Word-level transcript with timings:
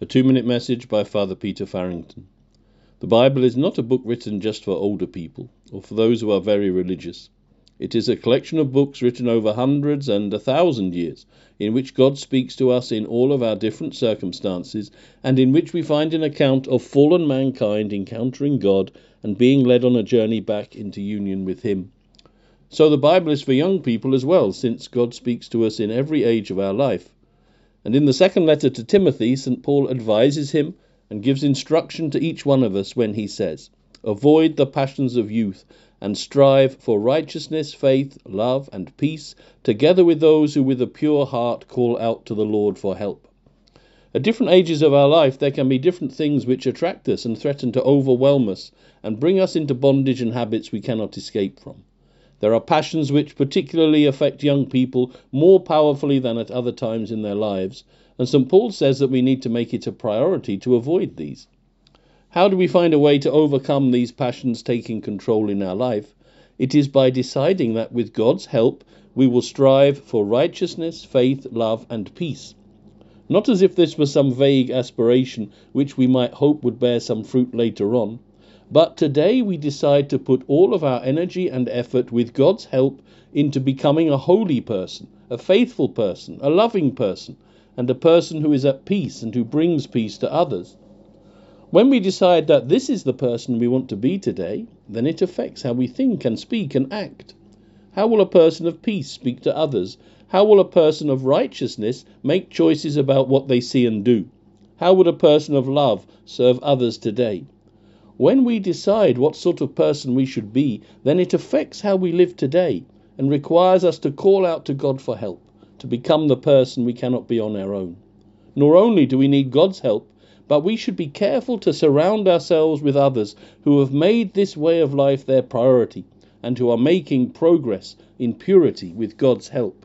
A 0.00 0.06
two 0.06 0.24
minute 0.24 0.44
message 0.44 0.88
by 0.88 1.04
Father 1.04 1.36
Peter 1.36 1.64
Farrington. 1.64 2.26
The 2.98 3.06
Bible 3.06 3.44
is 3.44 3.56
not 3.56 3.78
a 3.78 3.82
book 3.82 4.02
written 4.04 4.40
just 4.40 4.64
for 4.64 4.72
older 4.72 5.06
people 5.06 5.50
or 5.70 5.82
for 5.82 5.94
those 5.94 6.20
who 6.20 6.32
are 6.32 6.40
very 6.40 6.68
religious. 6.68 7.30
It 7.78 7.94
is 7.94 8.08
a 8.08 8.16
collection 8.16 8.58
of 8.58 8.72
books 8.72 9.02
written 9.02 9.28
over 9.28 9.52
hundreds 9.52 10.08
and 10.08 10.34
a 10.34 10.40
thousand 10.40 10.96
years, 10.96 11.26
in 11.60 11.72
which 11.72 11.94
God 11.94 12.18
speaks 12.18 12.56
to 12.56 12.72
us 12.72 12.90
in 12.90 13.06
all 13.06 13.32
of 13.32 13.40
our 13.40 13.54
different 13.54 13.94
circumstances, 13.94 14.90
and 15.22 15.38
in 15.38 15.52
which 15.52 15.72
we 15.72 15.80
find 15.80 16.12
an 16.12 16.24
account 16.24 16.66
of 16.66 16.82
fallen 16.82 17.28
mankind 17.28 17.92
encountering 17.92 18.58
God 18.58 18.90
and 19.22 19.38
being 19.38 19.62
led 19.62 19.84
on 19.84 19.94
a 19.94 20.02
journey 20.02 20.40
back 20.40 20.74
into 20.74 21.00
union 21.00 21.44
with 21.44 21.62
Him. 21.62 21.92
So 22.68 22.90
the 22.90 22.98
Bible 22.98 23.30
is 23.30 23.42
for 23.42 23.52
young 23.52 23.80
people 23.80 24.12
as 24.16 24.24
well, 24.24 24.50
since 24.50 24.88
God 24.88 25.14
speaks 25.14 25.48
to 25.50 25.64
us 25.64 25.78
in 25.78 25.92
every 25.92 26.24
age 26.24 26.50
of 26.50 26.58
our 26.58 26.74
life. 26.74 27.13
And 27.84 27.94
in 27.94 28.06
the 28.06 28.14
second 28.14 28.46
letter 28.46 28.70
to 28.70 28.82
Timothy, 28.82 29.36
St. 29.36 29.62
Paul 29.62 29.90
advises 29.90 30.52
him 30.52 30.74
and 31.10 31.22
gives 31.22 31.44
instruction 31.44 32.10
to 32.10 32.24
each 32.24 32.46
one 32.46 32.62
of 32.62 32.74
us 32.74 32.96
when 32.96 33.12
he 33.12 33.26
says, 33.26 33.68
Avoid 34.02 34.56
the 34.56 34.64
passions 34.64 35.16
of 35.16 35.30
youth 35.30 35.66
and 36.00 36.16
strive 36.16 36.76
for 36.76 36.98
righteousness, 36.98 37.74
faith, 37.74 38.16
love, 38.26 38.70
and 38.72 38.96
peace, 38.96 39.34
together 39.62 40.02
with 40.02 40.20
those 40.20 40.54
who 40.54 40.62
with 40.62 40.80
a 40.80 40.86
pure 40.86 41.26
heart 41.26 41.68
call 41.68 41.98
out 41.98 42.24
to 42.24 42.34
the 42.34 42.46
Lord 42.46 42.78
for 42.78 42.96
help. 42.96 43.28
At 44.14 44.22
different 44.22 44.52
ages 44.52 44.80
of 44.80 44.94
our 44.94 45.08
life, 45.08 45.38
there 45.38 45.50
can 45.50 45.68
be 45.68 45.78
different 45.78 46.14
things 46.14 46.46
which 46.46 46.66
attract 46.66 47.08
us 47.08 47.24
and 47.26 47.36
threaten 47.36 47.70
to 47.72 47.82
overwhelm 47.82 48.48
us 48.48 48.70
and 49.02 49.20
bring 49.20 49.38
us 49.38 49.56
into 49.56 49.74
bondage 49.74 50.22
and 50.22 50.32
habits 50.32 50.72
we 50.72 50.80
cannot 50.80 51.18
escape 51.18 51.60
from. 51.60 51.84
There 52.44 52.52
are 52.52 52.60
passions 52.60 53.10
which 53.10 53.36
particularly 53.36 54.04
affect 54.04 54.44
young 54.44 54.66
people 54.66 55.10
more 55.32 55.58
powerfully 55.58 56.18
than 56.18 56.36
at 56.36 56.50
other 56.50 56.72
times 56.72 57.10
in 57.10 57.22
their 57.22 57.34
lives, 57.34 57.84
and 58.18 58.28
St. 58.28 58.46
Paul 58.50 58.70
says 58.70 58.98
that 58.98 59.08
we 59.08 59.22
need 59.22 59.40
to 59.40 59.48
make 59.48 59.72
it 59.72 59.86
a 59.86 59.92
priority 59.92 60.58
to 60.58 60.74
avoid 60.74 61.16
these. 61.16 61.46
How 62.28 62.50
do 62.50 62.56
we 62.58 62.66
find 62.66 62.92
a 62.92 62.98
way 62.98 63.18
to 63.20 63.32
overcome 63.32 63.92
these 63.92 64.12
passions 64.12 64.62
taking 64.62 65.00
control 65.00 65.48
in 65.48 65.62
our 65.62 65.74
life? 65.74 66.14
It 66.58 66.74
is 66.74 66.86
by 66.86 67.08
deciding 67.08 67.72
that 67.72 67.92
with 67.94 68.12
God's 68.12 68.44
help 68.44 68.84
we 69.14 69.26
will 69.26 69.40
strive 69.40 69.96
for 69.96 70.22
righteousness, 70.26 71.02
faith, 71.02 71.46
love, 71.50 71.86
and 71.88 72.14
peace. 72.14 72.54
Not 73.26 73.48
as 73.48 73.62
if 73.62 73.74
this 73.74 73.96
were 73.96 74.04
some 74.04 74.30
vague 74.30 74.68
aspiration 74.68 75.50
which 75.72 75.96
we 75.96 76.06
might 76.06 76.34
hope 76.34 76.62
would 76.62 76.78
bear 76.78 77.00
some 77.00 77.24
fruit 77.24 77.54
later 77.54 77.94
on. 77.94 78.18
But 78.72 78.96
today 78.96 79.42
we 79.42 79.58
decide 79.58 80.08
to 80.08 80.18
put 80.18 80.42
all 80.46 80.72
of 80.72 80.82
our 80.82 81.02
energy 81.04 81.48
and 81.48 81.68
effort, 81.68 82.10
with 82.10 82.32
God's 82.32 82.64
help, 82.64 83.02
into 83.34 83.60
becoming 83.60 84.08
a 84.08 84.16
holy 84.16 84.62
person, 84.62 85.06
a 85.28 85.36
faithful 85.36 85.90
person, 85.90 86.38
a 86.40 86.48
loving 86.48 86.92
person, 86.92 87.36
and 87.76 87.90
a 87.90 87.94
person 87.94 88.40
who 88.40 88.54
is 88.54 88.64
at 88.64 88.86
peace 88.86 89.22
and 89.22 89.34
who 89.34 89.44
brings 89.44 89.86
peace 89.86 90.16
to 90.16 90.32
others. 90.32 90.76
When 91.70 91.90
we 91.90 92.00
decide 92.00 92.46
that 92.46 92.70
this 92.70 92.88
is 92.88 93.04
the 93.04 93.12
person 93.12 93.58
we 93.58 93.68
want 93.68 93.90
to 93.90 93.96
be 93.96 94.18
today, 94.18 94.64
then 94.88 95.06
it 95.06 95.20
affects 95.20 95.60
how 95.60 95.74
we 95.74 95.86
think 95.86 96.24
and 96.24 96.38
speak 96.38 96.74
and 96.74 96.90
act. 96.90 97.34
How 97.92 98.06
will 98.06 98.22
a 98.22 98.26
person 98.26 98.66
of 98.66 98.80
peace 98.80 99.10
speak 99.10 99.40
to 99.42 99.54
others? 99.54 99.98
How 100.28 100.42
will 100.44 100.58
a 100.58 100.64
person 100.64 101.10
of 101.10 101.26
righteousness 101.26 102.06
make 102.22 102.48
choices 102.48 102.96
about 102.96 103.28
what 103.28 103.46
they 103.46 103.60
see 103.60 103.84
and 103.84 104.02
do? 104.02 104.24
How 104.76 104.94
would 104.94 105.06
a 105.06 105.12
person 105.12 105.54
of 105.54 105.68
love 105.68 106.06
serve 106.24 106.58
others 106.60 106.96
today? 106.96 107.44
When 108.16 108.44
we 108.44 108.60
decide 108.60 109.18
what 109.18 109.34
sort 109.34 109.60
of 109.60 109.74
person 109.74 110.14
we 110.14 110.24
should 110.24 110.52
be, 110.52 110.82
then 111.02 111.18
it 111.18 111.34
affects 111.34 111.80
how 111.80 111.96
we 111.96 112.12
live 112.12 112.36
today 112.36 112.84
and 113.18 113.28
requires 113.28 113.82
us 113.82 113.98
to 113.98 114.12
call 114.12 114.46
out 114.46 114.64
to 114.66 114.72
God 114.72 115.02
for 115.02 115.16
help, 115.16 115.40
to 115.80 115.88
become 115.88 116.28
the 116.28 116.36
person 116.36 116.84
we 116.84 116.92
cannot 116.92 117.26
be 117.26 117.40
on 117.40 117.56
our 117.56 117.74
own. 117.74 117.96
Nor 118.54 118.76
only 118.76 119.04
do 119.04 119.18
we 119.18 119.26
need 119.26 119.50
God's 119.50 119.80
help, 119.80 120.08
but 120.46 120.62
we 120.62 120.76
should 120.76 120.94
be 120.94 121.08
careful 121.08 121.58
to 121.58 121.72
surround 121.72 122.28
ourselves 122.28 122.80
with 122.80 122.94
others 122.94 123.34
who 123.64 123.80
have 123.80 123.92
made 123.92 124.34
this 124.34 124.56
way 124.56 124.80
of 124.80 124.94
life 124.94 125.26
their 125.26 125.42
priority 125.42 126.04
and 126.40 126.56
who 126.56 126.70
are 126.70 126.78
making 126.78 127.30
progress 127.30 127.96
in 128.20 128.32
purity 128.32 128.92
with 128.92 129.16
God's 129.16 129.48
help. 129.48 129.84